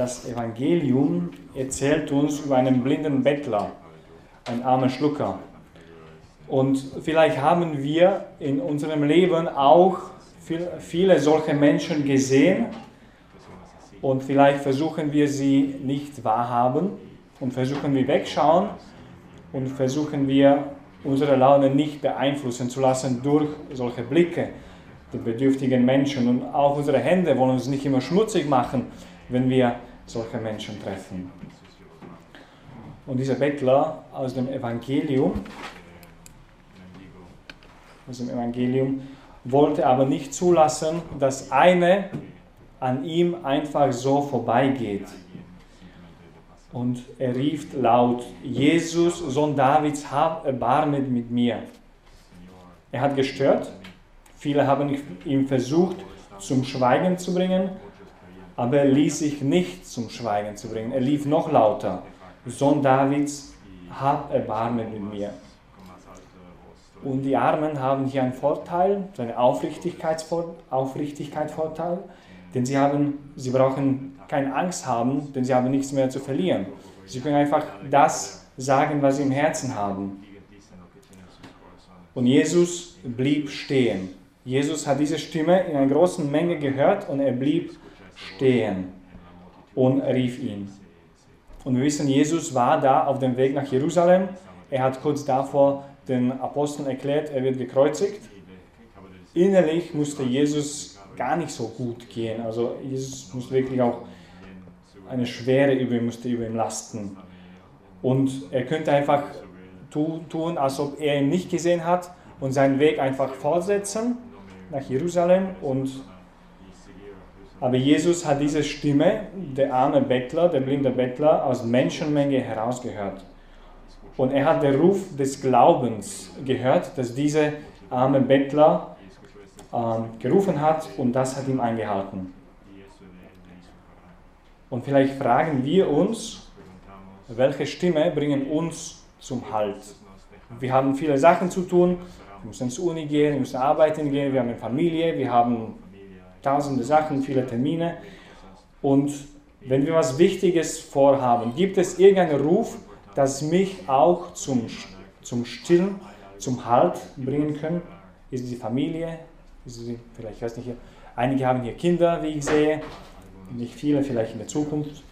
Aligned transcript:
das 0.00 0.26
Evangelium 0.26 1.28
erzählt 1.54 2.10
uns 2.10 2.40
über 2.40 2.56
einen 2.56 2.82
blinden 2.82 3.22
Bettler, 3.22 3.72
einen 4.46 4.62
armen 4.62 4.88
Schlucker. 4.88 5.40
Und 6.48 6.82
vielleicht 7.02 7.38
haben 7.38 7.82
wir 7.82 8.24
in 8.38 8.60
unserem 8.60 9.04
Leben 9.04 9.46
auch 9.46 9.98
viele 10.78 11.20
solche 11.20 11.52
Menschen 11.52 12.06
gesehen 12.06 12.68
und 14.00 14.24
vielleicht 14.24 14.62
versuchen 14.62 15.12
wir 15.12 15.28
sie 15.28 15.76
nicht 15.84 16.24
wahrhaben 16.24 16.92
und 17.38 17.52
versuchen 17.52 17.94
wir 17.94 18.08
wegschauen 18.08 18.70
und 19.52 19.68
versuchen 19.68 20.26
wir 20.26 20.64
unsere 21.04 21.36
Laune 21.36 21.68
nicht 21.68 22.00
beeinflussen 22.00 22.70
zu 22.70 22.80
lassen 22.80 23.20
durch 23.22 23.50
solche 23.74 24.00
Blicke 24.00 24.48
der 25.12 25.18
bedürftigen 25.18 25.84
Menschen. 25.84 26.26
Und 26.26 26.54
auch 26.54 26.78
unsere 26.78 27.00
Hände 27.00 27.36
wollen 27.36 27.50
uns 27.50 27.68
nicht 27.68 27.84
immer 27.84 28.00
schmutzig 28.00 28.48
machen, 28.48 28.86
wenn 29.28 29.50
wir 29.50 29.76
solche 30.12 30.38
Menschen 30.38 30.82
treffen. 30.82 31.30
Und 33.06 33.16
dieser 33.16 33.34
Bettler 33.34 34.04
aus 34.12 34.34
dem 34.34 34.48
Evangelium, 34.48 35.40
aus 38.08 38.18
dem 38.18 38.30
Evangelium, 38.30 39.02
wollte 39.44 39.86
aber 39.86 40.04
nicht 40.04 40.34
zulassen, 40.34 41.02
dass 41.18 41.50
eine 41.50 42.10
an 42.78 43.04
ihm 43.04 43.44
einfach 43.44 43.92
so 43.92 44.22
vorbeigeht. 44.22 45.06
Und 46.72 47.02
er 47.18 47.34
rief 47.34 47.74
laut, 47.74 48.24
Jesus, 48.42 49.18
Sohn 49.18 49.56
Davids, 49.56 50.10
hab 50.10 50.46
Erbarmen 50.46 51.12
mit 51.12 51.30
mir. 51.30 51.62
Er 52.92 53.00
hat 53.00 53.16
gestört. 53.16 53.72
Viele 54.36 54.66
haben 54.66 54.96
ihn 55.24 55.46
versucht, 55.46 55.96
zum 56.38 56.64
Schweigen 56.64 57.18
zu 57.18 57.34
bringen, 57.34 57.70
aber 58.60 58.76
er 58.76 58.84
ließ 58.84 59.20
sich 59.20 59.40
nicht 59.40 59.88
zum 59.88 60.10
Schweigen 60.10 60.54
zu 60.54 60.68
bringen. 60.68 60.92
Er 60.92 61.00
lief 61.00 61.24
noch 61.24 61.50
lauter. 61.50 62.02
Sohn 62.44 62.82
Davids, 62.82 63.54
hab 63.90 64.30
Erbarmen 64.34 64.92
mit 64.92 65.14
mir. 65.14 65.30
Und 67.02 67.22
die 67.22 67.34
Armen 67.34 67.80
haben 67.80 68.04
hier 68.04 68.22
einen 68.22 68.34
Vorteil, 68.34 69.08
einen 69.16 69.32
Aufrichtigkeitsvorteil, 69.32 72.00
denn 72.54 72.66
sie, 72.66 72.76
haben, 72.76 73.32
sie 73.34 73.48
brauchen 73.48 74.18
keine 74.28 74.54
Angst 74.54 74.84
haben, 74.84 75.32
denn 75.32 75.42
sie 75.42 75.54
haben 75.54 75.70
nichts 75.70 75.92
mehr 75.92 76.10
zu 76.10 76.20
verlieren. 76.20 76.66
Sie 77.06 77.20
können 77.20 77.36
einfach 77.36 77.64
das 77.90 78.46
sagen, 78.58 79.00
was 79.00 79.16
sie 79.16 79.22
im 79.22 79.30
Herzen 79.30 79.74
haben. 79.74 80.22
Und 82.12 82.26
Jesus 82.26 82.98
blieb 83.04 83.48
stehen. 83.48 84.10
Jesus 84.44 84.86
hat 84.86 85.00
diese 85.00 85.18
Stimme 85.18 85.62
in 85.62 85.76
einer 85.76 85.90
großen 85.90 86.30
Menge 86.30 86.58
gehört 86.58 87.08
und 87.08 87.20
er 87.20 87.32
blieb 87.32 87.70
stehen 87.70 87.80
und 89.74 90.00
rief 90.00 90.42
ihn. 90.42 90.68
Und 91.64 91.76
wir 91.76 91.84
wissen, 91.84 92.08
Jesus 92.08 92.54
war 92.54 92.80
da 92.80 93.06
auf 93.06 93.18
dem 93.18 93.36
Weg 93.36 93.54
nach 93.54 93.70
Jerusalem. 93.70 94.28
Er 94.70 94.82
hat 94.82 95.02
kurz 95.02 95.24
davor 95.24 95.84
den 96.08 96.32
Aposteln 96.32 96.88
erklärt, 96.88 97.30
er 97.30 97.42
wird 97.42 97.58
gekreuzigt. 97.58 98.20
Innerlich 99.34 99.94
musste 99.94 100.22
Jesus 100.22 100.98
gar 101.16 101.36
nicht 101.36 101.50
so 101.50 101.68
gut 101.68 102.08
gehen. 102.08 102.40
Also 102.40 102.76
Jesus 102.82 103.32
musste 103.34 103.54
wirklich 103.54 103.80
auch 103.80 104.02
eine 105.08 105.26
Schwere 105.26 105.74
über 105.74 105.96
ihn, 105.96 106.06
musste 106.06 106.28
über 106.28 106.46
ihm 106.46 106.56
lasten. 106.56 107.16
Und 108.02 108.30
er 108.50 108.64
könnte 108.64 108.92
einfach 108.92 109.24
tun, 109.90 110.56
als 110.56 110.80
ob 110.80 111.00
er 111.00 111.20
ihn 111.20 111.28
nicht 111.28 111.50
gesehen 111.50 111.84
hat 111.84 112.10
und 112.40 112.52
seinen 112.52 112.78
Weg 112.78 112.98
einfach 112.98 113.34
fortsetzen 113.34 114.16
nach 114.70 114.88
Jerusalem. 114.88 115.48
Und 115.60 115.90
aber 117.60 117.76
Jesus 117.76 118.24
hat 118.26 118.40
diese 118.40 118.62
Stimme, 118.64 119.26
der 119.34 119.72
arme 119.74 120.00
Bettler, 120.00 120.48
der 120.48 120.60
blinde 120.60 120.90
Bettler, 120.90 121.44
aus 121.44 121.62
Menschenmenge 121.64 122.40
herausgehört. 122.40 123.22
Und 124.16 124.32
er 124.32 124.46
hat 124.46 124.62
den 124.62 124.80
Ruf 124.80 125.16
des 125.16 125.40
Glaubens 125.40 126.30
gehört, 126.44 126.96
dass 126.96 127.14
dieser 127.14 127.52
arme 127.90 128.20
Bettler 128.20 128.96
äh, 129.72 129.76
gerufen 130.18 130.60
hat 130.60 130.88
und 130.96 131.12
das 131.12 131.36
hat 131.36 131.48
ihm 131.48 131.60
eingehalten. 131.60 132.32
Und 134.70 134.84
vielleicht 134.84 135.14
fragen 135.14 135.64
wir 135.64 135.90
uns, 135.90 136.48
welche 137.28 137.66
Stimme 137.66 138.10
bringen 138.10 138.46
uns 138.46 139.04
zum 139.18 139.52
Halt? 139.52 139.82
Wir 140.58 140.72
haben 140.72 140.94
viele 140.94 141.18
Sachen 141.18 141.50
zu 141.50 141.62
tun. 141.62 141.98
Wir 142.42 142.48
müssen 142.48 142.70
zur 142.70 142.92
Uni 142.92 143.06
gehen, 143.06 143.34
wir 143.34 143.40
müssen 143.40 143.56
arbeiten 143.56 144.10
gehen, 144.10 144.32
wir 144.32 144.40
haben 144.40 144.48
eine 144.48 144.56
Familie, 144.56 145.16
wir 145.18 145.30
haben 145.30 145.74
tausende 146.42 146.84
Sachen, 146.84 147.22
viele 147.22 147.46
Termine. 147.46 147.96
Und 148.82 149.12
wenn 149.60 149.84
wir 149.84 149.94
was 149.94 150.18
Wichtiges 150.18 150.78
vorhaben, 150.78 151.54
gibt 151.54 151.78
es 151.78 151.98
irgendeinen 151.98 152.40
Ruf, 152.40 152.78
das 153.14 153.42
mich 153.42 153.88
auch 153.88 154.34
zum, 154.34 154.66
zum 155.22 155.44
Stillen, 155.44 156.00
zum 156.38 156.64
Halt 156.64 156.98
bringen 157.16 157.60
kann? 157.60 157.82
Ist 158.30 158.50
die 158.50 158.56
Familie? 158.56 159.18
Ist 159.66 159.80
die, 159.86 159.98
vielleicht, 160.14 160.36
ich 160.36 160.42
weiß 160.42 160.56
nicht, 160.56 160.70
einige 161.16 161.46
haben 161.46 161.62
hier 161.62 161.74
Kinder, 161.74 162.22
wie 162.22 162.28
ich 162.28 162.44
sehe 162.44 162.80
nicht 163.56 163.74
viele, 163.74 164.02
vielleicht 164.02 164.32
in 164.32 164.38
der 164.38 164.48
Zukunft, 164.48 165.02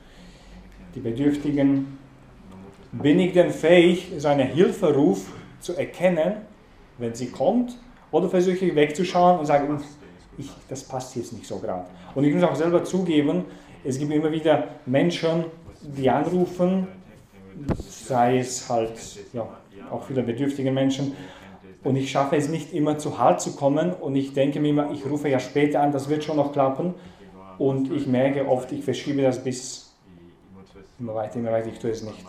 die 0.95 1.01
Bedürftigen. 1.01 1.99
Bin 2.93 3.21
ich 3.21 3.33
denn 3.33 3.51
fähig, 3.51 4.13
so 4.17 4.29
einen 4.29 4.49
Hilferuf 4.49 5.27
zu 5.61 5.77
erkennen, 5.77 6.37
wenn 6.97 7.15
sie 7.15 7.31
kommt? 7.31 7.77
Oder 8.11 8.29
versuche 8.29 8.65
ich 8.65 8.75
wegzuschauen 8.75 9.39
und 9.39 9.47
sage, 9.47 9.69
ich, 10.39 10.51
das 10.69 10.85
passt 10.85 11.17
jetzt 11.17 11.33
nicht 11.33 11.47
so 11.47 11.59
gerade. 11.59 11.85
Und 12.15 12.25
ich 12.25 12.35
muss 12.35 12.43
auch 12.45 12.55
selber 12.57 12.85
zugeben, 12.85 13.45
es 13.85 13.99
gibt 13.99 14.13
immer 14.13 14.31
wieder 14.31 14.69
Menschen, 14.87 15.45
die 15.83 16.09
anrufen, 16.09 16.89
sei 17.89 18.39
es 18.39 18.69
halt 18.69 18.93
ja, 19.33 19.47
auch 19.91 20.05
viele 20.05 20.23
bedürftige 20.23 20.71
Menschen, 20.71 21.15
und 21.85 21.97
ich 21.97 22.11
schaffe 22.11 22.37
es 22.37 22.49
nicht 22.49 22.75
immer 22.75 22.99
zu 22.99 23.19
Halt 23.19 23.41
zu 23.41 23.55
kommen 23.55 23.93
und 23.93 24.17
ich 24.17 24.33
denke 24.33 24.61
mir 24.61 24.71
immer, 24.71 24.91
ich 24.91 25.07
rufe 25.07 25.29
ja 25.29 25.39
später 25.39 25.81
an, 25.81 25.93
das 25.93 26.09
wird 26.09 26.25
schon 26.25 26.37
noch 26.37 26.53
klappen. 26.53 26.95
Und 27.57 27.93
ich 27.93 28.07
merke 28.07 28.47
oft, 28.47 28.71
ich 28.73 28.85
verschiebe 28.85 29.23
das 29.23 29.43
bis 29.43 29.93
immer 30.99 31.15
weiter, 31.15 31.37
immer 31.37 31.53
weiter, 31.53 31.69
ich 31.69 31.79
tue 31.79 31.91
es 31.91 32.03
nicht. 32.03 32.25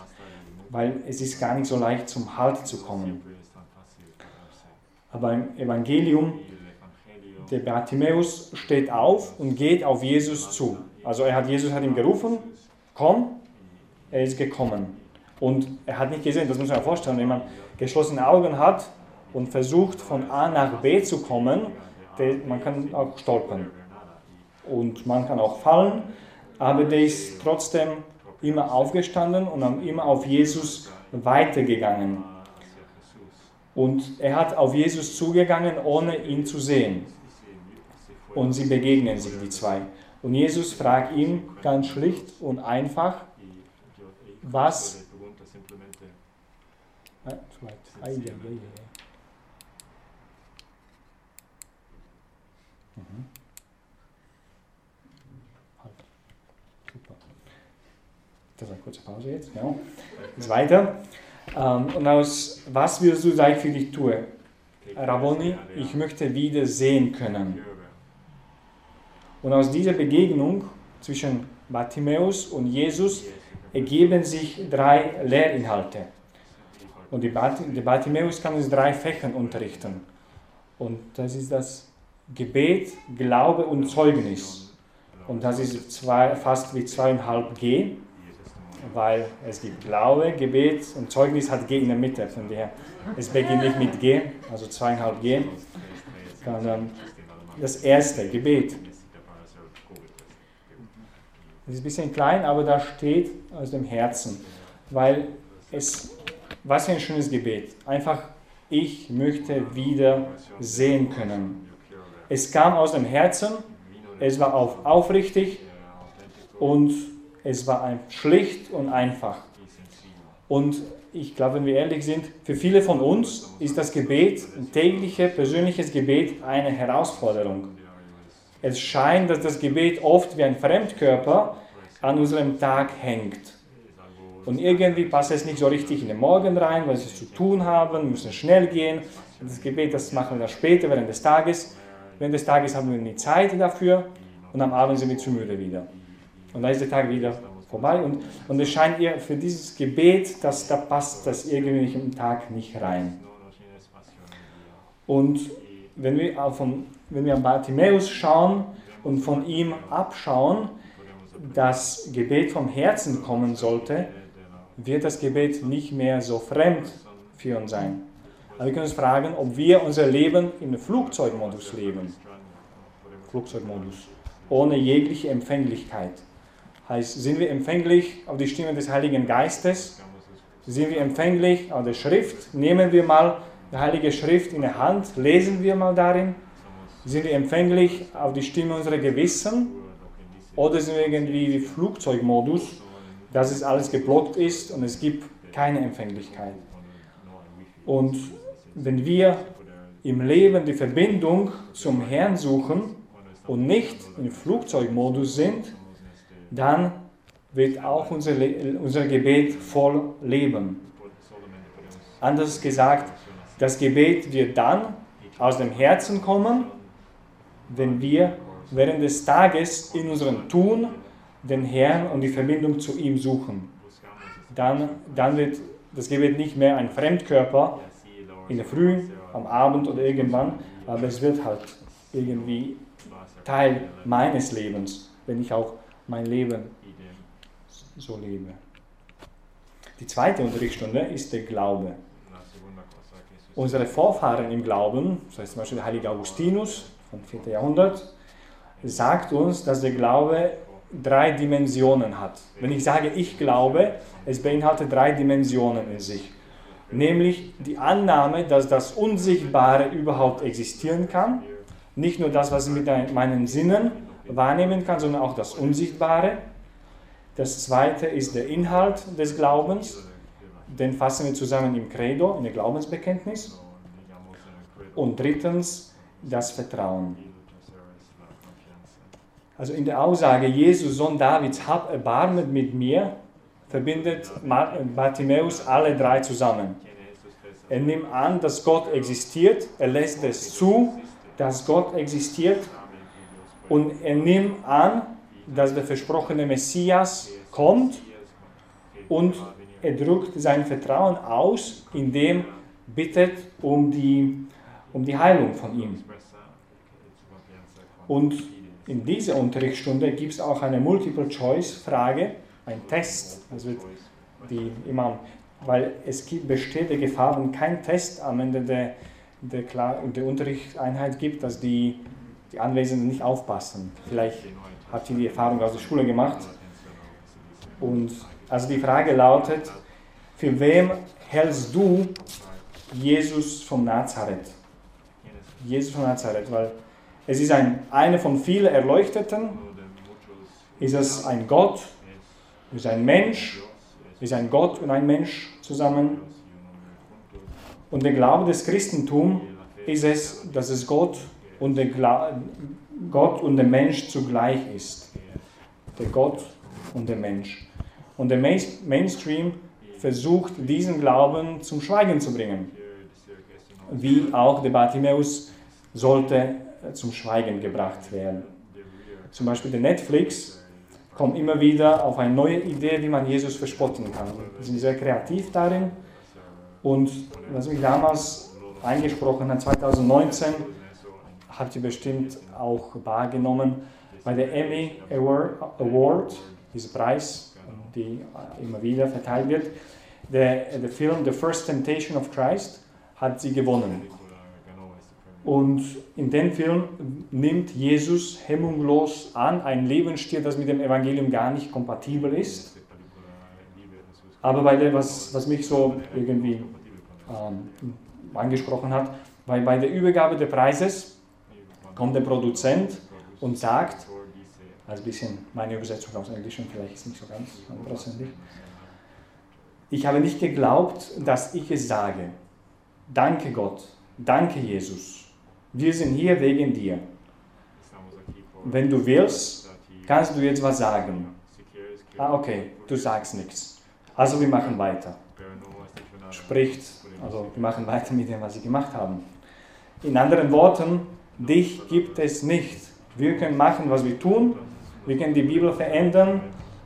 Weil 0.69 1.01
es 1.07 1.21
ist 1.21 1.39
gar 1.39 1.55
nicht 1.55 1.65
so 1.65 1.77
leicht, 1.77 2.09
zum 2.09 2.37
Halt 2.37 2.65
zu 2.67 2.77
kommen. 2.77 3.21
Aber 5.11 5.33
im 5.33 5.57
Evangelium, 5.57 6.39
der 7.51 7.59
Bartimäus 7.59 8.51
steht 8.53 8.91
auf 8.91 9.39
und 9.39 9.55
geht 9.55 9.83
auf 9.83 10.03
Jesus 10.03 10.51
zu. 10.51 10.77
Also 11.03 11.23
er 11.23 11.35
hat, 11.35 11.47
Jesus 11.47 11.71
hat 11.71 11.83
ihm 11.83 11.95
gerufen, 11.95 12.37
komm, 12.93 13.39
er 14.11 14.23
ist 14.23 14.37
gekommen. 14.37 14.97
Und 15.39 15.67
er 15.85 15.97
hat 15.97 16.09
nicht 16.11 16.23
gesehen, 16.23 16.47
das 16.47 16.57
muss 16.57 16.67
man 16.67 16.77
sich 16.77 16.85
vorstellen, 16.85 17.17
wenn 17.17 17.27
man 17.27 17.41
geschlossene 17.77 18.27
Augen 18.27 18.57
hat 18.57 18.85
und 19.33 19.47
versucht 19.47 20.01
von 20.01 20.29
A 20.29 20.49
nach 20.49 20.81
B 20.81 21.01
zu 21.01 21.21
kommen, 21.21 21.67
man 22.47 22.61
kann 22.61 22.93
auch 22.93 23.17
stolpern 23.17 23.71
und 24.69 25.07
man 25.07 25.25
kann 25.25 25.39
auch 25.39 25.59
fallen, 25.59 26.03
aber 26.57 26.83
der 26.83 26.99
ist 26.99 27.41
trotzdem 27.41 27.89
immer 28.41 28.73
aufgestanden 28.73 29.47
und 29.47 29.87
immer 29.87 30.03
auf 30.03 30.25
Jesus 30.25 30.91
weitergegangen. 31.11 32.23
Und 33.75 34.19
er 34.19 34.35
hat 34.35 34.57
auf 34.57 34.73
Jesus 34.73 35.15
zugegangen, 35.17 35.75
ohne 35.83 36.17
ihn 36.25 36.45
zu 36.45 36.59
sehen. 36.59 37.05
Und 38.39 38.53
sie 38.53 38.67
begegnen 38.67 39.17
sich, 39.17 39.33
die 39.37 39.49
zwei. 39.49 39.81
Und 40.21 40.33
Jesus 40.33 40.71
fragt 40.71 41.13
ihn 41.13 41.49
ganz 41.61 41.87
schlicht 41.87 42.39
und 42.39 42.59
einfach, 42.59 43.25
was... 44.43 45.05
Das 58.55 58.67
ist 58.67 58.73
eine 58.73 58.81
kurze 58.81 59.01
Pause 59.01 59.31
jetzt. 59.31 59.51
Ja. 59.53 59.75
Jetzt 60.35 60.49
weiter. 60.49 61.01
Ähm, 61.55 61.85
und 61.95 62.07
aus 62.07 62.61
was 62.71 63.01
wirst 63.01 63.25
du 63.25 63.31
sagen 63.31 63.57
für 63.57 63.69
dich 63.69 63.91
tun? 63.91 64.13
Raboni, 64.95 65.57
ich 65.75 65.93
möchte 65.93 66.33
wieder 66.33 66.65
sehen 66.65 67.11
können. 67.11 67.63
Und 69.41 69.53
aus 69.53 69.71
dieser 69.71 69.93
Begegnung 69.93 70.63
zwischen 71.01 71.45
Bartimäus 71.69 72.47
und 72.47 72.67
Jesus 72.67 73.23
ergeben 73.73 74.23
sich 74.23 74.69
drei 74.69 75.11
Lehrinhalte. 75.23 76.05
Und 77.11 77.23
der 77.23 77.81
Bartimäus 77.81 78.41
kann 78.41 78.55
in 78.61 78.69
drei 78.69 78.93
Fächern 78.93 79.33
unterrichten. 79.33 80.01
Und 80.77 80.99
das 81.15 81.35
ist 81.35 81.51
das 81.51 81.87
Gebet, 82.33 82.91
Glaube 83.17 83.65
und 83.65 83.87
Zeugnis. 83.87 84.73
Und 85.27 85.43
das 85.43 85.59
ist 85.59 85.91
zwei, 85.91 86.35
fast 86.35 86.75
wie 86.75 86.85
zweieinhalb 86.85 87.57
G 87.57 87.95
weil 88.93 89.25
es 89.47 89.61
gibt 89.61 89.81
Glaube, 89.81 90.33
Gebet 90.37 90.85
und 90.95 91.11
Zeugnis 91.11 91.49
hat 91.49 91.67
G 91.67 91.79
in 91.79 91.87
der 91.87 91.97
Mitte. 91.97 92.27
Von 92.27 92.49
daher, 92.49 92.71
es 93.17 93.27
beginnt 93.27 93.63
nicht 93.63 93.77
mit 93.77 93.99
G, 93.99 94.21
also 94.51 94.67
zweieinhalb 94.67 95.21
G, 95.21 95.41
sondern 96.43 96.89
das 97.59 97.77
erste, 97.77 98.27
Gebet. 98.29 98.75
Es 101.69 101.75
ist 101.75 101.81
ein 101.81 101.83
bisschen 101.83 102.11
klein, 102.11 102.45
aber 102.45 102.63
da 102.63 102.79
steht 102.79 103.29
aus 103.55 103.69
dem 103.69 103.85
Herzen, 103.85 104.43
weil 104.89 105.27
es, 105.71 106.17
was 106.63 106.87
für 106.87 106.93
ein 106.93 106.99
schönes 106.99 107.29
Gebet. 107.29 107.75
Einfach, 107.85 108.23
ich 108.71 109.11
möchte 109.11 109.75
wieder 109.75 110.29
sehen 110.59 111.11
können. 111.11 111.69
Es 112.27 112.51
kam 112.51 112.73
aus 112.73 112.93
dem 112.93 113.05
Herzen, 113.05 113.49
es 114.19 114.39
war 114.39 114.55
auf, 114.55 114.83
aufrichtig 114.83 115.59
und 116.59 116.91
es 117.43 117.67
war 117.67 117.83
ein, 117.83 117.99
schlicht 118.09 118.71
und 118.71 118.89
einfach. 118.89 119.37
Und 120.47 120.81
ich 121.13 121.35
glaube, 121.35 121.57
wenn 121.57 121.67
wir 121.67 121.75
ehrlich 121.75 122.03
sind, 122.03 122.25
für 122.45 122.55
viele 122.55 122.81
von 122.81 122.99
uns 122.99 123.53
ist 123.59 123.77
das 123.77 123.91
Gebet, 123.91 124.41
ein 124.57 124.71
tägliches, 124.71 125.35
persönliches 125.35 125.91
Gebet, 125.91 126.41
eine 126.41 126.71
Herausforderung. 126.71 127.77
Es 128.61 128.79
scheint, 128.79 129.29
dass 129.29 129.39
das 129.39 129.59
Gebet 129.59 130.03
oft 130.03 130.37
wie 130.37 130.43
ein 130.43 130.57
Fremdkörper 130.57 131.57
an 132.01 132.17
unserem 132.17 132.59
Tag 132.59 132.91
hängt. 133.01 133.53
Und 134.45 134.59
irgendwie 134.59 135.05
passt 135.05 135.31
es 135.31 135.45
nicht 135.45 135.59
so 135.59 135.67
richtig 135.67 136.01
in 136.01 136.07
den 136.07 136.17
Morgen 136.17 136.57
rein, 136.57 136.81
weil 136.81 136.95
wir 136.97 137.05
es 137.05 137.15
zu 137.15 137.25
tun 137.25 137.63
haben, 137.63 138.09
müssen 138.09 138.31
schnell 138.33 138.67
gehen. 138.67 139.01
Das 139.39 139.61
Gebet, 139.61 139.93
das 139.93 140.11
machen 140.11 140.37
wir 140.37 140.47
dann 140.47 140.49
später, 140.49 140.89
während 140.89 141.07
des 141.07 141.21
Tages. 141.21 141.75
Während 142.17 142.33
des 142.33 142.43
Tages 142.43 142.75
haben 142.75 142.91
wir 142.91 142.97
nicht 142.97 143.19
Zeit 143.19 143.57
dafür 143.59 144.07
und 144.51 144.61
am 144.61 144.73
Abend 144.73 144.99
sind 144.99 145.09
wir 145.09 145.17
zu 145.17 145.31
müde 145.31 145.57
wieder. 145.57 145.87
Und 146.53 146.63
dann 146.63 146.71
ist 146.71 146.81
der 146.81 146.89
Tag 146.89 147.09
wieder 147.09 147.37
vorbei. 147.69 148.01
Und, 148.01 148.23
und 148.47 148.59
es 148.59 148.69
scheint 148.69 148.99
ihr 148.99 149.19
für 149.19 149.35
dieses 149.35 149.75
Gebet, 149.75 150.43
dass 150.43 150.67
da 150.67 150.77
passt 150.77 151.25
das 151.27 151.45
irgendwie 151.45 151.93
im 151.93 152.13
Tag 152.13 152.51
nicht 152.51 152.79
rein. 152.81 153.19
Und 155.05 155.39
wenn 156.01 156.17
wir, 156.17 156.43
auf, 156.43 156.59
wenn 156.59 157.25
wir 157.25 157.35
an 157.35 157.43
Bartimäus 157.43 158.09
schauen 158.09 158.65
und 159.03 159.19
von 159.19 159.45
ihm 159.45 159.73
abschauen, 159.89 160.69
das 161.53 162.09
Gebet 162.13 162.51
vom 162.51 162.67
Herzen 162.67 163.23
kommen 163.23 163.55
sollte, 163.55 164.07
wird 164.77 165.03
das 165.03 165.19
Gebet 165.19 165.63
nicht 165.65 165.91
mehr 165.91 166.21
so 166.21 166.39
fremd 166.39 166.91
für 167.37 167.57
uns 167.57 167.71
sein. 167.71 168.01
Aber 168.55 168.65
wir 168.65 168.73
können 168.73 168.85
uns 168.85 168.93
fragen, 168.93 169.35
ob 169.37 169.55
wir 169.55 169.83
unser 169.83 170.07
Leben 170.07 170.51
im 170.59 170.77
Flugzeugmodus 170.77 171.73
leben. 171.73 172.13
Flugzeugmodus. 173.31 174.07
Ohne 174.49 174.75
jegliche 174.75 175.29
Empfänglichkeit. 175.29 176.11
Heißt, 176.89 177.21
sind 177.21 177.39
wir 177.39 177.49
empfänglich 177.51 178.23
auf 178.25 178.37
die 178.37 178.47
Stimme 178.47 178.73
des 178.73 178.89
Heiligen 178.89 179.27
Geistes? 179.27 180.01
Sind 180.65 180.89
wir 180.89 180.99
empfänglich 180.99 181.71
auf 181.71 181.85
der 181.85 181.93
Schrift? 181.93 182.53
Nehmen 182.53 182.91
wir 182.91 183.03
mal 183.03 183.41
die 183.71 183.77
Heilige 183.77 184.11
Schrift 184.11 184.53
in 184.53 184.61
der 184.61 184.77
Hand, 184.77 185.15
lesen 185.15 185.61
wir 185.61 185.75
mal 185.75 185.93
darin? 185.93 186.35
Sind 187.05 187.23
wir 187.23 187.33
empfänglich 187.33 188.07
auf 188.13 188.33
die 188.33 188.41
Stimme 188.41 188.75
unserer 188.75 188.97
Gewissen? 188.97 189.67
Oder 190.55 190.79
sind 190.81 190.95
wir 190.95 191.07
irgendwie 191.07 191.53
wie 191.53 191.59
Flugzeugmodus, 191.59 192.81
dass 193.31 193.51
es 193.51 193.63
alles 193.63 193.91
geblockt 193.91 194.35
ist 194.35 194.71
und 194.71 194.83
es 194.83 194.99
gibt 194.99 195.23
keine 195.53 195.79
Empfänglichkeit? 195.79 196.53
Und 197.85 198.17
wenn 198.75 199.05
wir 199.05 199.37
im 200.03 200.21
Leben 200.21 200.65
die 200.65 200.73
Verbindung 200.73 201.51
zum 201.73 202.01
Herrn 202.01 202.37
suchen 202.37 202.95
und 203.47 203.65
nicht 203.65 203.97
im 204.17 204.31
Flugzeugmodus 204.31 205.35
sind, 205.35 205.75
dann 206.51 206.91
wird 207.53 207.83
auch 207.83 208.11
unser, 208.11 208.33
unser 208.81 209.07
Gebet 209.07 209.53
voll 209.53 210.13
leben. 210.21 210.91
Anders 212.21 212.59
gesagt, 212.59 213.11
das 213.59 213.77
Gebet 213.77 214.33
wird 214.33 214.57
dann 214.57 214.95
aus 215.37 215.57
dem 215.57 215.71
Herzen 215.71 216.21
kommen, 216.21 216.65
wenn 217.69 218.01
wir 218.01 218.37
während 218.71 219.03
des 219.03 219.25
Tages 219.25 219.93
in 219.93 220.09
unserem 220.09 220.49
Tun 220.49 220.87
den 221.43 221.63
Herrn 221.65 222.07
und 222.07 222.21
die 222.21 222.29
Verbindung 222.29 222.79
zu 222.79 222.97
ihm 222.97 223.17
suchen. 223.17 223.69
Dann, 224.55 224.89
dann 225.13 225.37
wird 225.37 225.59
das 225.93 226.09
Gebet 226.09 226.37
nicht 226.37 226.57
mehr 226.57 226.77
ein 226.77 226.89
Fremdkörper 226.89 227.79
in 228.47 228.57
der 228.57 228.65
Früh, 228.65 229.03
am 229.33 229.45
Abend 229.45 229.87
oder 229.87 230.01
irgendwann, 230.03 230.59
aber 230.87 231.03
es 231.03 231.21
wird 231.21 231.43
halt 231.45 231.61
irgendwie 232.13 232.77
Teil 233.43 233.89
meines 234.05 234.51
Lebens, 234.51 235.11
wenn 235.27 235.41
ich 235.41 235.53
auch 235.53 235.73
mein 236.07 236.25
Leben 236.25 236.63
so 237.97 238.17
lebe. 238.17 238.51
Die 239.99 240.07
zweite 240.07 240.41
Unterrichtsstunde 240.43 240.99
ist 240.99 241.31
der 241.33 241.43
Glaube. 241.43 241.95
Unsere 243.59 243.85
Vorfahren 243.85 244.53
im 244.53 244.63
Glauben, 244.63 245.17
das 245.27 245.39
heißt 245.39 245.51
zum 245.51 245.59
Beispiel 245.59 245.75
der 245.79 245.85
heilige 245.85 246.09
Augustinus 246.09 246.91
vom 247.11 247.19
4. 247.25 247.51
Jahrhundert, 247.51 248.13
sagt 248.85 249.33
uns, 249.33 249.65
dass 249.65 249.81
der 249.81 249.91
Glaube 249.91 250.51
drei 251.03 251.31
Dimensionen 251.31 252.21
hat. 252.21 252.39
Wenn 252.61 252.71
ich 252.71 252.85
sage, 252.85 253.09
ich 253.09 253.37
glaube, 253.37 253.95
es 254.25 254.41
beinhaltet 254.41 254.89
drei 254.89 255.11
Dimensionen 255.11 255.91
in 255.91 255.99
sich. 255.99 256.31
Nämlich 256.89 257.53
die 257.59 257.77
Annahme, 257.77 258.45
dass 258.45 258.69
das 258.69 258.93
Unsichtbare 258.93 259.89
überhaupt 259.89 260.41
existieren 260.41 261.09
kann. 261.09 261.43
Nicht 261.97 262.17
nur 262.17 262.29
das, 262.29 262.53
was 262.53 262.65
ich 262.69 262.73
mit 262.73 263.13
meinen 263.13 263.45
Sinnen 263.45 263.91
wahrnehmen 264.25 264.85
kann, 264.85 265.01
sondern 265.01 265.21
auch 265.21 265.35
das 265.35 265.53
Unsichtbare. 265.53 266.37
Das 267.35 267.65
zweite 267.65 268.07
ist 268.07 268.35
der 268.35 268.47
Inhalt 268.47 269.03
des 269.17 269.35
Glaubens. 269.35 270.08
Den 270.77 270.93
fassen 270.93 271.25
wir 271.25 271.33
zusammen 271.33 271.75
im 271.75 271.89
Credo, 271.89 272.35
in 272.37 272.43
der 272.43 272.53
Glaubensbekenntnis. 272.53 273.59
Und 274.95 275.19
drittens 275.19 275.93
das 276.21 276.51
Vertrauen. 276.51 277.17
Also 279.57 279.73
in 279.73 279.83
der 279.83 280.01
Aussage, 280.01 280.47
Jesus, 280.47 280.95
Sohn 280.95 281.17
Davids, 281.17 281.67
hab 281.67 281.91
Erbarmen 281.91 282.53
mit 282.53 282.73
mir, 282.73 283.17
verbindet 283.67 284.29
Bartimäus 284.95 285.67
alle 285.67 285.95
drei 285.95 286.21
zusammen. 286.21 286.75
Er 287.67 287.79
nimmt 287.79 288.11
an, 288.11 288.39
dass 288.39 288.63
Gott 288.63 288.91
existiert, 288.93 289.67
er 289.77 289.89
lässt 289.89 290.23
es 290.23 290.55
zu, 290.55 290.99
dass 291.37 291.65
Gott 291.65 291.93
existiert 291.95 292.67
und 293.69 294.01
er 294.01 294.15
nimmt 294.15 294.65
an, 294.65 295.03
dass 295.45 295.73
der 295.73 295.83
versprochene 295.83 296.45
Messias 296.45 297.29
kommt 297.51 297.99
und 299.07 299.35
er 299.81 299.93
drückt 299.93 300.39
sein 300.39 300.65
Vertrauen 300.65 301.17
aus, 301.17 301.85
indem 301.93 302.45
bittet 302.87 303.33
um 303.61 303.91
die, 303.91 304.45
um 304.93 305.03
die 305.03 305.17
Heilung 305.17 305.53
von 305.53 305.79
ihm. 305.79 306.03
Und 308.07 308.43
in 308.87 309.05
dieser 309.05 309.35
Unterrichtsstunde 309.35 310.11
gibt 310.13 310.33
es 310.33 310.41
auch 310.41 310.61
eine 310.63 310.79
Multiple-Choice-Frage, 310.79 312.31
ein 312.65 312.81
Test. 312.87 313.43
Also 313.51 313.69
die 314.49 314.71
Imam, 314.87 315.19
weil 315.65 315.93
es 316.05 316.25
gibt, 316.25 316.47
besteht 316.47 316.89
die 316.89 316.97
Gefahr, 316.97 317.39
wenn 317.39 317.51
kein 317.51 317.83
Test 317.83 318.21
am 318.21 318.39
Ende 318.39 318.61
der, 318.61 318.95
der, 319.41 319.61
der 319.61 320.25
Unterrichtseinheit 320.25 321.19
gibt, 321.19 321.43
dass 321.43 321.59
die 321.59 321.99
die 322.51 322.59
Anwesenden 322.59 323.07
nicht 323.07 323.21
aufpassen. 323.21 323.91
Vielleicht 324.07 324.39
habt 324.91 325.09
ihr 325.09 325.15
die 325.15 325.27
Erfahrung 325.27 325.61
aus 325.61 325.73
der 325.73 325.79
Schule 325.79 326.05
gemacht. 326.05 326.39
Und 327.79 328.11
also 328.49 328.67
die 328.67 328.79
Frage 328.79 329.13
lautet, 329.13 329.71
für 330.37 330.59
wem 330.59 330.91
hältst 331.27 331.73
du 331.75 332.07
Jesus 332.93 333.61
von 333.61 333.85
Nazareth? 333.85 334.51
Jesus 335.65 335.93
von 335.93 336.03
Nazareth, 336.03 336.51
weil 336.51 336.71
es 337.27 337.39
ist 337.39 337.51
ein, 337.51 337.83
eine 337.91 338.17
von 338.17 338.39
vielen 338.39 338.73
Erleuchteten. 338.73 339.49
Ist 340.79 340.93
es 340.93 341.25
ein 341.25 341.45
Gott? 341.45 341.81
Ist 342.73 342.87
ein 342.87 343.05
Mensch? 343.05 343.59
Ist 344.19 344.33
ein 344.33 344.49
Gott 344.49 344.79
und 344.79 344.89
ein 344.89 345.05
Mensch 345.05 345.49
zusammen? 345.61 346.21
Und 347.91 348.03
der 348.03 348.13
Glaube 348.13 348.45
des 348.45 348.65
Christentums 348.65 349.41
ist 349.85 350.03
es, 350.03 350.51
dass 350.51 350.69
es 350.69 350.87
Gott 350.87 351.17
und 351.59 351.75
der 351.75 351.87
Gott 353.11 353.41
und 353.41 353.57
der 353.57 353.65
Mensch 353.65 354.09
zugleich 354.09 354.59
ist. 354.75 355.11
Der 355.97 356.07
Gott 356.07 356.43
und 356.93 357.07
der 357.07 357.15
Mensch. 357.15 357.68
Und 358.19 358.27
der 358.27 358.37
Mainstream 358.37 359.53
versucht, 359.97 360.51
diesen 360.57 360.99
Glauben 360.99 361.61
zum 361.61 361.79
Schweigen 361.79 362.19
zu 362.19 362.33
bringen. 362.33 362.69
Wie 363.91 364.27
auch 364.33 364.61
der 364.61 364.71
Bartimäus 364.71 365.53
sollte 365.93 366.55
zum 366.91 367.13
Schweigen 367.13 367.61
gebracht 367.61 368.11
werden. 368.11 368.43
Zum 369.31 369.45
Beispiel 369.45 369.71
der 369.71 369.79
Netflix 369.79 370.61
kommt 371.15 371.37
immer 371.37 371.61
wieder 371.61 372.03
auf 372.03 372.19
eine 372.19 372.33
neue 372.33 372.59
Idee, 372.59 373.01
wie 373.01 373.07
man 373.07 373.25
Jesus 373.25 373.55
verspotten 373.55 374.11
kann. 374.11 374.27
Sie 374.59 374.71
sind 374.71 374.79
sehr 374.79 374.97
kreativ 374.97 375.53
darin. 375.53 375.89
Und 376.83 377.09
was 377.53 377.69
mich 377.69 377.79
damals 377.79 378.53
eingesprochen 378.83 379.49
hat, 379.49 379.61
2019, 379.61 380.55
habt 381.57 381.73
ihr 381.73 381.81
bestimmt 381.81 382.37
auch 382.57 382.89
wahrgenommen 383.01 383.75
bei 384.25 384.33
der 384.33 384.53
Emmy 384.53 384.97
Award, 385.09 386.35
dieser 386.73 386.89
Preis, 386.89 387.48
die 387.95 388.19
immer 388.61 388.81
wieder 388.81 389.07
verteilt 389.07 389.49
wird. 389.49 389.67
Der, 390.31 390.77
der 390.77 390.89
Film 390.89 391.25
The 391.25 391.31
First 391.31 391.65
Temptation 391.65 392.17
of 392.17 392.31
Christ 392.31 392.83
hat 393.15 393.41
sie 393.41 393.53
gewonnen. 393.53 394.01
Und 395.43 395.83
in 396.15 396.29
dem 396.29 396.51
Film 396.51 396.83
nimmt 397.31 397.71
Jesus 397.71 398.39
hemmungslos 398.47 399.35
an, 399.35 399.61
ein 399.61 399.87
Lebensstil, 399.87 400.41
das 400.41 400.57
mit 400.57 400.67
dem 400.67 400.81
Evangelium 400.81 401.31
gar 401.31 401.51
nicht 401.51 401.71
kompatibel 401.71 402.33
ist. 402.33 402.77
Aber 404.41 404.63
bei 404.63 404.75
dem, 404.75 404.93
was, 404.93 405.33
was 405.33 405.47
mich 405.47 405.67
so 405.67 405.95
irgendwie 406.15 406.63
ähm, 407.29 407.93
angesprochen 408.33 408.93
hat, 408.93 409.11
weil 409.45 409.61
bei 409.61 409.77
der 409.77 409.91
Übergabe 409.91 410.35
des 410.35 410.49
Preises 410.49 411.17
kommt 411.95 412.15
der 412.15 412.21
Produzent 412.21 412.97
und 413.41 413.57
sagt, 413.57 414.07
also 414.89 415.03
ein 415.03 415.05
bisschen 415.05 415.37
meine 415.53 415.75
Übersetzung 415.75 416.15
aus 416.15 416.29
Englischen, 416.29 416.67
vielleicht 416.71 416.95
ist 416.95 417.07
nicht 417.07 417.19
so 417.19 417.27
ganz 417.27 417.49
hundertprozentig, 417.69 418.29
ich 419.91 420.05
habe 420.05 420.19
nicht 420.19 420.39
geglaubt, 420.39 421.11
dass 421.19 421.53
ich 421.53 421.69
es 421.71 421.87
sage. 421.87 422.29
Danke 423.11 423.51
Gott, 423.51 423.87
danke 424.17 424.59
Jesus. 424.59 425.25
Wir 425.73 425.93
sind 425.93 426.15
hier 426.15 426.39
wegen 426.39 426.73
dir. 426.73 426.99
Wenn 428.65 428.89
du 428.89 429.05
willst, 429.05 429.69
kannst 430.07 430.35
du 430.35 430.41
jetzt 430.41 430.61
was 430.61 430.79
sagen. 430.79 431.35
Ah, 432.17 432.33
okay, 432.33 432.71
du 432.87 432.95
sagst 432.95 433.35
nichts. 433.35 433.81
Also 434.15 434.39
wir 434.41 434.47
machen 434.47 434.77
weiter. 434.77 435.15
Spricht, 436.31 436.83
also 437.23 437.51
wir 437.53 437.61
machen 437.61 437.87
weiter 437.87 438.13
mit 438.13 438.27
dem, 438.27 438.41
was 438.41 438.55
sie 438.55 438.61
gemacht 438.61 438.93
haben. 438.93 439.23
In 440.03 440.17
anderen 440.17 440.51
Worten, 440.51 441.01
dich 441.37 441.87
gibt 441.87 442.19
es 442.19 442.43
nicht. 442.43 442.79
Wir 443.15 443.37
können 443.37 443.57
machen, 443.57 443.89
was 443.89 444.03
wir 444.03 444.19
tun. 444.19 444.55
Wir 445.05 445.17
können 445.17 445.33
die 445.33 445.43
Bibel 445.43 445.71
verändern. 445.73 446.41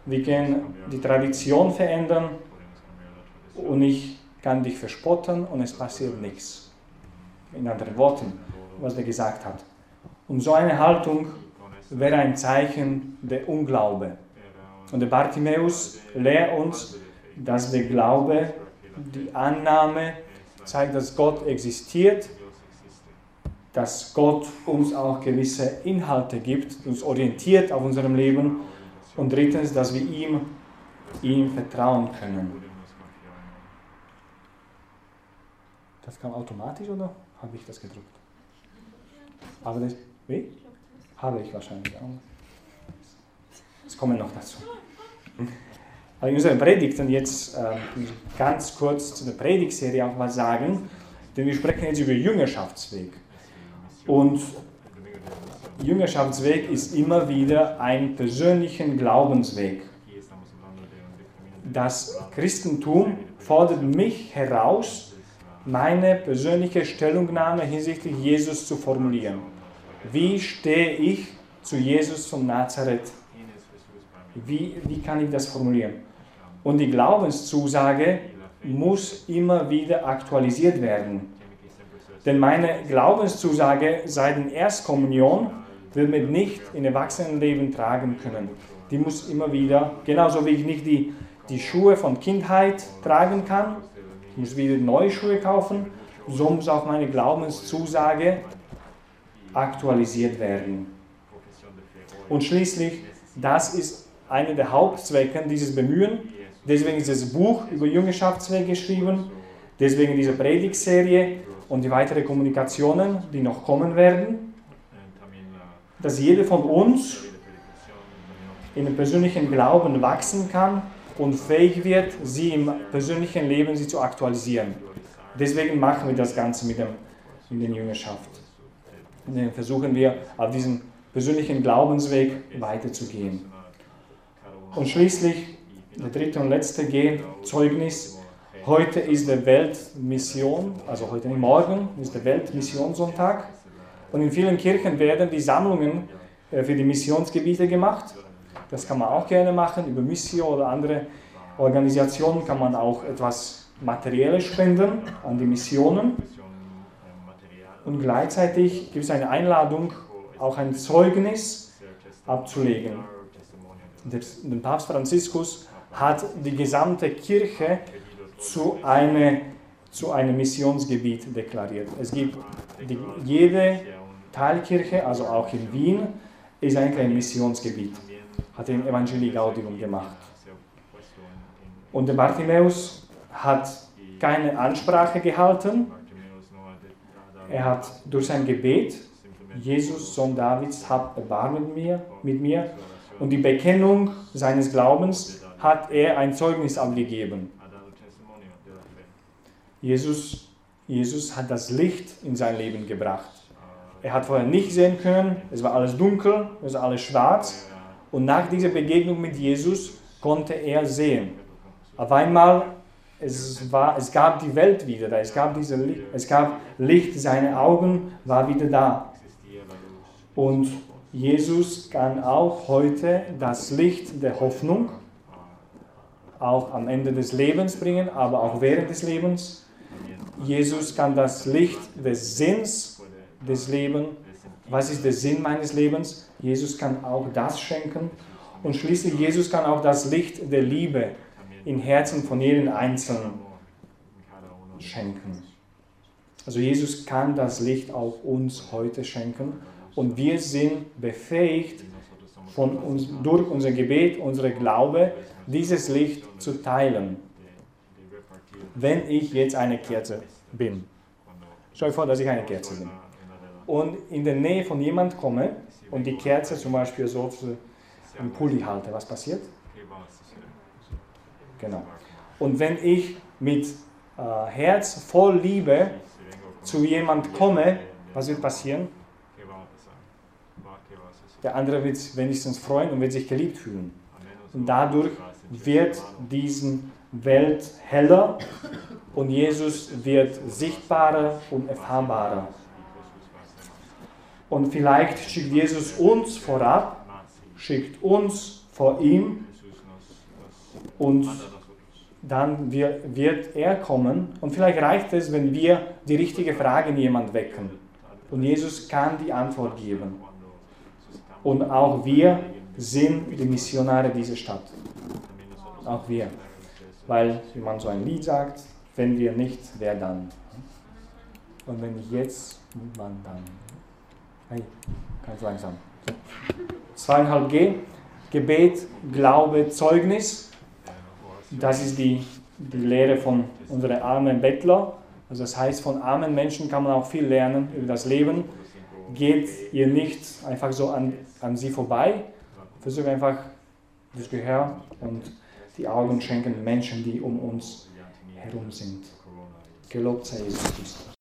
Wir 0.06 0.22
können 0.22 0.76
die 0.92 1.00
Tradition 1.00 1.72
verändern 1.72 2.30
und 3.56 3.82
ich 3.82 4.20
kann 4.42 4.62
dich 4.62 4.78
verspotten 4.78 5.46
und 5.46 5.62
es 5.62 5.74
passiert 5.74 6.20
nichts. 6.22 6.72
In 7.54 7.68
anderen 7.68 7.98
Worten, 7.98 8.34
was 8.82 8.98
er 8.98 9.04
gesagt 9.04 9.46
hat. 9.46 9.64
Und 10.28 10.42
so 10.42 10.54
eine 10.54 10.78
Haltung 10.78 11.28
wäre 11.90 12.16
ein 12.18 12.36
Zeichen 12.36 13.18
der 13.22 13.48
Unglaube. 13.48 14.18
Und 14.92 15.00
der 15.00 15.08
Bartimäus 15.08 16.00
lehrt 16.14 16.58
uns, 16.58 16.98
dass 17.38 17.72
der 17.72 17.84
Glaube, 17.84 18.54
die 18.98 19.34
Annahme 19.34 20.14
zeigt, 20.66 20.96
dass 20.96 21.16
Gott 21.16 21.48
existiert, 21.48 22.30
dass 23.74 24.14
Gott 24.14 24.48
uns 24.68 24.94
auch 24.94 25.20
gewisse 25.20 25.82
Inhalte 25.84 26.40
gibt, 26.40 26.86
uns 26.86 27.02
orientiert 27.02 27.72
auf 27.72 27.84
unserem 27.84 28.16
Leben 28.16 28.62
und 29.18 29.34
drittens, 29.34 29.74
dass 29.74 29.94
wir 29.94 30.02
ihm, 30.02 30.42
ihm 31.22 31.52
vertrauen 31.52 32.10
können. 32.20 32.64
Das 36.06 36.20
kam 36.20 36.34
automatisch 36.34 36.88
oder 36.90 37.14
habe 37.42 37.56
ich 37.56 37.66
das 37.66 37.82
gedrückt? 37.82 38.06
Aber 39.64 39.80
das, 39.80 39.96
wie? 40.28 40.50
Habe 41.18 41.42
ich 41.42 41.54
wahrscheinlich 41.54 41.96
auch. 41.96 42.10
Es 43.88 43.98
kommen 43.98 44.18
noch 44.18 44.32
dazu. 44.34 44.58
Aber 46.20 46.30
in 46.30 46.36
unseren 46.36 46.58
Predigten 46.58 47.10
jetzt 47.10 47.58
äh, 47.58 47.76
ganz 48.38 48.76
kurz 48.76 49.16
zu 49.16 49.26
der 49.26 49.34
Predigtserie 49.34 50.06
auch 50.06 50.18
was 50.18 50.36
sagen, 50.36 50.90
denn 51.36 51.48
wir 51.48 51.54
sprechen 51.56 51.86
jetzt 51.86 52.00
über 52.00 52.12
Jüngerschaftsweg. 52.12 53.12
Und 54.08 54.42
Jüngerschaftsweg 55.82 56.70
ist 56.70 56.96
immer 56.96 57.28
wieder 57.30 57.80
ein 57.80 58.16
persönlicher 58.16 58.86
Glaubensweg. 58.86 59.84
Das 61.72 62.20
Christentum 62.32 63.18
fordert 63.40 63.82
mich 63.82 64.36
heraus, 64.36 65.14
meine 65.66 66.16
persönliche 66.16 66.86
Stellungnahme 66.86 67.64
hinsichtlich 67.64 68.16
Jesus 68.22 68.68
zu 68.68 68.76
formulieren. 68.76 69.40
Wie 70.12 70.40
stehe 70.40 70.98
ich 70.98 71.28
zu 71.62 71.78
Jesus 71.78 72.26
von 72.26 72.46
Nazareth? 72.46 73.12
Wie, 74.36 74.76
wie 74.86 75.00
kann 75.00 75.24
ich 75.24 75.30
das 75.30 75.48
formulieren? 75.48 75.94
Und 76.64 76.78
die 76.80 76.90
Glaubenszusage 76.90 78.20
muss 78.64 79.26
immer 79.28 79.70
wieder 79.70 80.06
aktualisiert 80.06 80.82
werden. 80.82 81.33
Denn 82.26 82.40
meine 82.40 82.84
Glaubenszusage 82.88 84.02
seit 84.06 84.38
der 84.38 84.52
Erstkommunion 84.52 85.52
wird 85.94 86.10
mir 86.10 86.24
nicht 86.24 86.62
in 86.74 86.86
Erwachsenenleben 86.86 87.74
tragen 87.74 88.18
können. 88.22 88.50
Die 88.90 88.98
muss 88.98 89.30
immer 89.30 89.52
wieder, 89.52 89.92
genauso 90.06 90.46
wie 90.46 90.52
ich 90.52 90.66
nicht 90.66 90.86
die, 90.86 91.14
die 91.50 91.60
Schuhe 91.60 91.98
von 91.98 92.20
Kindheit 92.20 92.84
tragen 93.04 93.44
kann, 93.46 93.78
ich 94.34 94.38
muss 94.38 94.58
wieder 94.58 94.78
neue 94.78 95.12
Schuhe 95.12 95.38
kaufen. 95.38 95.92
So 96.28 96.50
muss 96.50 96.68
auch 96.68 96.86
meine 96.86 97.08
Glaubenszusage 97.08 98.38
aktualisiert 99.54 100.40
werden. 100.40 100.88
Und 102.30 102.44
schließlich, 102.44 103.02
das 103.36 103.76
ist 103.76 104.08
einer 104.28 104.56
der 104.56 104.72
Hauptzwecke 104.72 105.44
dieses 105.48 105.76
Bemühen. 105.76 106.34
Deswegen 106.68 106.98
ist 106.98 107.10
das 107.10 107.32
Buch 107.32 107.70
über 107.70 107.86
Jüngerschaftsweg 107.86 108.66
geschrieben. 108.66 109.30
Deswegen 109.80 110.16
diese 110.16 110.32
Predigtserie 110.32 111.42
und 111.74 111.82
die 111.84 111.90
weiteren 111.90 112.24
Kommunikationen, 112.24 113.24
die 113.34 113.42
noch 113.42 113.66
kommen 113.66 113.96
werden. 113.96 114.54
Dass 116.00 116.20
jeder 116.20 116.44
von 116.44 116.62
uns 116.62 117.24
in 118.76 118.86
dem 118.86 118.96
persönlichen 118.96 119.50
Glauben 119.50 120.00
wachsen 120.00 120.52
kann 120.52 120.84
und 121.18 121.34
fähig 121.34 121.84
wird, 121.84 122.14
sie 122.22 122.50
im 122.50 122.72
persönlichen 122.92 123.48
Leben 123.48 123.76
sie 123.76 123.88
zu 123.88 124.00
aktualisieren. 124.00 124.76
Deswegen 125.40 125.80
machen 125.80 126.10
wir 126.10 126.16
das 126.16 126.36
Ganze 126.36 126.68
mit, 126.68 126.78
dem, 126.78 126.90
mit 127.50 127.68
der 127.68 127.76
Jüngerschaft. 127.76 128.30
Und 129.26 129.36
dann 129.36 129.52
versuchen 129.52 129.96
wir 129.96 130.18
auf 130.38 130.52
diesem 130.52 130.80
persönlichen 131.12 131.64
Glaubensweg 131.64 132.34
weiterzugehen. 132.60 133.52
Und 134.76 134.88
schließlich 134.88 135.58
der 135.96 136.10
dritte 136.10 136.40
und 136.40 136.50
letzte 136.52 136.86
G, 136.86 137.20
Zeugnis. 137.42 138.20
Heute 138.66 139.02
ist 139.02 139.28
der 139.28 139.46
Weltmission, 139.46 140.76
also 140.88 141.12
heute 141.12 141.28
morgen, 141.28 141.90
ist 142.02 142.16
der 142.16 142.24
Weltmissionssonntag. 142.24 143.50
Und 144.14 144.22
in 144.22 144.32
vielen 144.32 144.56
Kirchen 144.56 144.98
werden 145.00 145.30
die 145.30 145.42
Sammlungen 145.42 146.08
äh, 146.50 146.64
für 146.64 146.74
die 146.74 146.86
Missionsgebiete 146.86 147.68
gemacht. 147.68 148.16
Das 148.72 148.88
kann 148.88 149.00
man 149.00 149.10
auch 149.10 149.28
gerne 149.28 149.52
machen. 149.52 149.88
Über 149.88 150.02
Mission 150.02 150.48
oder 150.54 150.70
andere 150.70 151.08
Organisationen 151.58 152.46
kann 152.46 152.58
man 152.58 152.74
auch 152.74 153.04
etwas 153.04 153.70
Materielles 153.82 154.46
spenden 154.46 155.02
an 155.26 155.38
die 155.38 155.46
Missionen. 155.46 156.16
Und 157.84 158.00
gleichzeitig 158.00 158.94
gibt 158.94 159.04
es 159.04 159.12
eine 159.12 159.30
Einladung, 159.30 159.92
auch 160.40 160.58
ein 160.58 160.74
Zeugnis 160.74 161.74
abzulegen. 162.26 163.00
Der 164.06 164.22
Papst 164.62 164.88
Franziskus 164.88 165.68
hat 165.92 166.24
die 166.46 166.56
gesamte 166.56 167.10
Kirche 167.10 167.80
zu, 168.44 168.78
eine, 168.84 169.42
zu 169.92 170.12
einem 170.12 170.38
Missionsgebiet 170.38 171.36
deklariert. 171.36 171.90
Es 172.00 172.12
gibt 172.12 172.38
die, 172.88 172.98
jede 173.24 173.82
Teilkirche, 174.32 175.06
also 175.06 175.26
auch 175.26 175.52
in 175.54 175.72
Wien, 175.72 176.08
ist 176.60 176.78
eigentlich 176.78 177.00
ein 177.00 177.14
Missionsgebiet 177.14 177.94
hat 178.58 178.68
den 178.68 178.88
Evangelii 178.88 179.32
Gaudium 179.32 179.78
gemacht. 179.78 180.18
Und 181.92 182.08
der 182.08 182.14
Bartimäus 182.14 183.08
hat 183.32 183.70
keine 184.20 184.58
Ansprache 184.58 185.20
gehalten. 185.20 185.92
Er 187.50 187.66
hat 187.66 187.92
durch 188.06 188.28
sein 188.28 188.46
Gebet, 188.46 188.96
Jesus, 189.60 190.16
Sohn 190.16 190.36
Davids, 190.36 190.90
hab 190.90 191.18
Erbarmen 191.18 191.74
mir, 191.74 192.02
mit 192.24 192.42
mir. 192.42 192.72
Und 193.20 193.30
die 193.30 193.38
Bekennung 193.38 194.12
seines 194.34 194.72
Glaubens 194.72 195.44
hat 195.60 195.92
er 195.92 196.18
ein 196.18 196.34
Zeugnis 196.34 196.78
abgegeben. 196.78 197.52
Jesus, 199.84 200.48
Jesus 200.88 201.36
hat 201.36 201.52
das 201.52 201.70
Licht 201.70 202.24
in 202.24 202.38
sein 202.38 202.58
Leben 202.58 202.88
gebracht. 202.88 203.30
Er 204.02 204.14
hat 204.14 204.26
vorher 204.26 204.48
nicht 204.48 204.72
sehen 204.72 204.98
können, 204.98 205.36
es 205.52 205.62
war 205.62 205.74
alles 205.74 205.98
dunkel, 205.98 206.48
es 206.66 206.74
war 206.74 206.84
alles 206.84 207.02
schwarz. 207.02 207.68
Und 208.10 208.24
nach 208.24 208.50
dieser 208.50 208.70
Begegnung 208.70 209.20
mit 209.20 209.36
Jesus 209.36 209.98
konnte 210.22 210.54
er 210.54 210.86
sehen. 210.86 211.32
Auf 211.98 212.14
einmal, 212.14 212.64
es, 213.20 213.70
war, 213.74 213.98
es 213.98 214.10
gab 214.10 214.40
die 214.40 214.56
Welt 214.56 214.88
wieder 214.88 215.10
da, 215.10 215.18
es 215.18 215.34
gab, 215.34 215.54
diese, 215.54 215.78
es 216.14 216.30
gab 216.30 216.62
Licht, 216.78 217.20
seine 217.20 217.60
Augen 217.60 218.14
war 218.24 218.48
wieder 218.48 218.68
da. 218.68 219.14
Und 220.34 220.70
Jesus 221.12 221.90
kann 221.90 222.24
auch 222.24 222.70
heute 222.70 223.24
das 223.38 223.70
Licht 223.72 224.24
der 224.24 224.40
Hoffnung 224.40 224.92
auch 226.40 226.74
am 226.74 226.88
Ende 226.88 227.12
des 227.12 227.34
Lebens 227.34 227.76
bringen, 227.76 228.08
aber 228.08 228.42
auch 228.42 228.62
während 228.62 228.90
des 228.90 229.04
Lebens. 229.04 229.60
Jesus 230.44 230.96
kann 230.96 231.16
das 231.16 231.46
Licht 231.46 231.80
des 231.96 232.38
Sinns 232.38 233.02
des 233.48 233.68
Lebens. 233.68 234.08
Was 234.70 234.92
ist 234.92 235.04
der 235.04 235.14
Sinn 235.14 235.42
meines 235.42 235.74
Lebens? 235.74 236.30
Jesus 236.40 236.78
kann 236.78 237.04
auch 237.04 237.28
das 237.34 237.60
schenken. 237.60 238.10
Und 238.64 238.76
schließlich, 238.76 239.16
Jesus 239.16 239.50
kann 239.50 239.66
auch 239.66 239.82
das 239.82 240.10
Licht 240.10 240.52
der 240.52 240.62
Liebe 240.62 241.12
im 241.66 241.80
Herzen 241.80 242.24
von 242.24 242.40
jedem 242.42 242.70
Einzelnen 242.70 243.34
schenken. 244.80 245.44
Also 246.46 246.60
Jesus 246.60 247.06
kann 247.06 247.36
das 247.36 247.60
Licht 247.60 247.94
auch 247.94 248.24
uns 248.24 248.72
heute 248.72 249.04
schenken 249.04 249.54
und 249.96 250.18
wir 250.18 250.40
sind 250.40 251.00
befähigt, 251.00 251.84
von 252.54 252.78
uns, 252.78 253.08
durch 253.24 253.50
unser 253.50 253.72
Gebet, 253.72 254.20
unsere 254.20 254.52
Glaube, 254.52 255.14
dieses 255.48 255.90
Licht 255.90 256.24
zu 256.40 256.62
teilen. 256.62 257.18
Wenn 258.76 259.10
ich 259.10 259.34
jetzt 259.34 259.56
eine 259.56 259.78
Kerze 259.78 260.24
bin. 260.52 260.86
Stell 261.74 261.90
dir 261.90 261.94
vor, 261.94 262.06
dass 262.06 262.20
ich 262.20 262.30
eine 262.30 262.44
Kerze 262.44 262.76
bin. 262.76 262.90
Und 263.66 263.98
in 264.12 264.24
der 264.24 264.36
Nähe 264.36 264.64
von 264.64 264.82
jemand 264.82 265.18
komme 265.18 265.56
und 265.92 266.04
die 266.06 266.18
Kerze 266.18 266.58
zum 266.58 266.72
Beispiel 266.74 267.08
so 267.08 267.32
am 268.20 268.32
Pulli 268.32 268.60
halte. 268.62 268.92
Was 268.92 269.06
passiert? 269.06 269.42
Genau. 271.60 271.84
Und 272.40 272.60
wenn 272.60 272.78
ich 272.84 273.16
mit 273.40 273.66
äh, 274.18 274.22
Herz 274.48 275.04
voll 275.04 275.40
Liebe 275.40 275.92
zu 276.62 276.84
jemand 276.84 277.34
komme, 277.34 277.80
was 278.14 278.28
wird 278.28 278.42
passieren? 278.42 278.90
Der 281.42 281.56
andere 281.56 281.84
wird 281.84 282.16
wenigstens 282.16 282.58
freuen 282.58 282.92
und 282.92 283.02
wird 283.02 283.12
sich 283.12 283.28
geliebt 283.28 283.58
fühlen. 283.58 283.94
Und 284.54 284.66
dadurch 284.66 285.12
wird 285.50 286.02
diese 286.30 286.80
Welt 287.14 287.64
heller 287.88 288.40
und 289.14 289.30
Jesus 289.30 290.04
wird 290.04 290.40
sichtbarer 290.48 291.40
und 291.52 291.70
erfahrbarer. 291.70 292.48
Und 294.50 294.72
vielleicht 294.72 295.20
schickt 295.20 295.54
Jesus 295.54 295.94
uns 295.94 296.38
vorab, 296.38 297.06
schickt 297.56 298.04
uns 298.04 298.66
vor 298.72 299.00
ihm 299.00 299.46
und 300.98 301.28
dann 302.22 302.72
wird 302.72 303.56
er 303.56 303.76
kommen. 303.76 304.30
Und 304.42 304.52
vielleicht 304.52 304.82
reicht 304.82 305.14
es, 305.14 305.32
wenn 305.32 305.54
wir 305.54 305.82
die 306.08 306.16
richtige 306.16 306.54
Frage 306.54 306.90
in 306.90 306.98
jemand 306.98 307.34
wecken. 307.34 307.70
Und 308.32 308.44
Jesus 308.44 308.88
kann 308.88 309.18
die 309.24 309.32
Antwort 309.32 309.78
geben. 309.78 310.16
Und 311.44 311.62
auch 311.64 312.06
wir 312.06 312.40
sind 312.78 313.38
die 313.38 313.46
Missionare 313.46 314.10
dieser 314.10 314.36
Stadt. 314.36 314.64
Auch 315.86 316.08
wir. 316.08 316.28
Weil, 317.08 317.42
wie 317.54 317.60
man 317.60 317.80
so 317.80 317.90
ein 317.90 318.06
Lied 318.06 318.24
sagt, 318.24 318.62
wenn 318.96 319.18
wir 319.18 319.32
nicht, 319.34 319.60
wer 319.80 319.96
dann? 319.96 320.30
Und 321.66 321.82
wenn 321.82 321.96
nicht 321.96 322.12
jetzt, 322.12 322.60
wann 322.96 323.18
dann? 323.24 323.40
Hey, 324.50 324.64
ganz 325.26 325.42
langsam. 325.42 325.74
2,5G, 326.98 327.76
Gebet, 328.32 328.88
Glaube, 329.12 329.70
Zeugnis. 329.70 330.52
Das 331.52 331.84
ist 331.84 331.98
die, 331.98 332.26
die 332.58 332.78
Lehre 332.78 333.18
von 333.18 333.46
unseren 333.70 334.02
armen 334.02 334.42
Bettler. 334.42 334.94
Also 335.30 335.44
das 335.44 335.58
heißt, 335.58 335.82
von 335.82 336.02
armen 336.02 336.36
Menschen 336.36 336.70
kann 336.70 336.84
man 336.84 336.94
auch 336.94 337.06
viel 337.06 337.26
lernen 337.26 337.70
über 337.76 337.88
das 337.88 338.06
Leben. 338.06 338.46
Geht 339.14 339.50
ihr 339.72 339.88
nicht 339.88 340.22
einfach 340.46 340.72
so 340.72 340.90
an, 340.90 341.14
an 341.42 341.58
sie 341.58 341.70
vorbei. 341.70 342.24
Versucht 342.80 343.08
einfach 343.08 343.38
das 344.14 344.30
Gehör 344.30 344.82
und 345.00 345.22
die 345.78 345.88
Augen 345.88 346.22
schenken 346.22 346.64
Menschen, 346.64 347.04
die 347.04 347.20
um 347.22 347.40
uns 347.40 347.88
herum 348.36 348.72
sind. 348.72 349.06
Gelobt 349.90 350.26
sei 350.26 350.44
Jesus 350.44 350.64
Christus. 350.64 351.13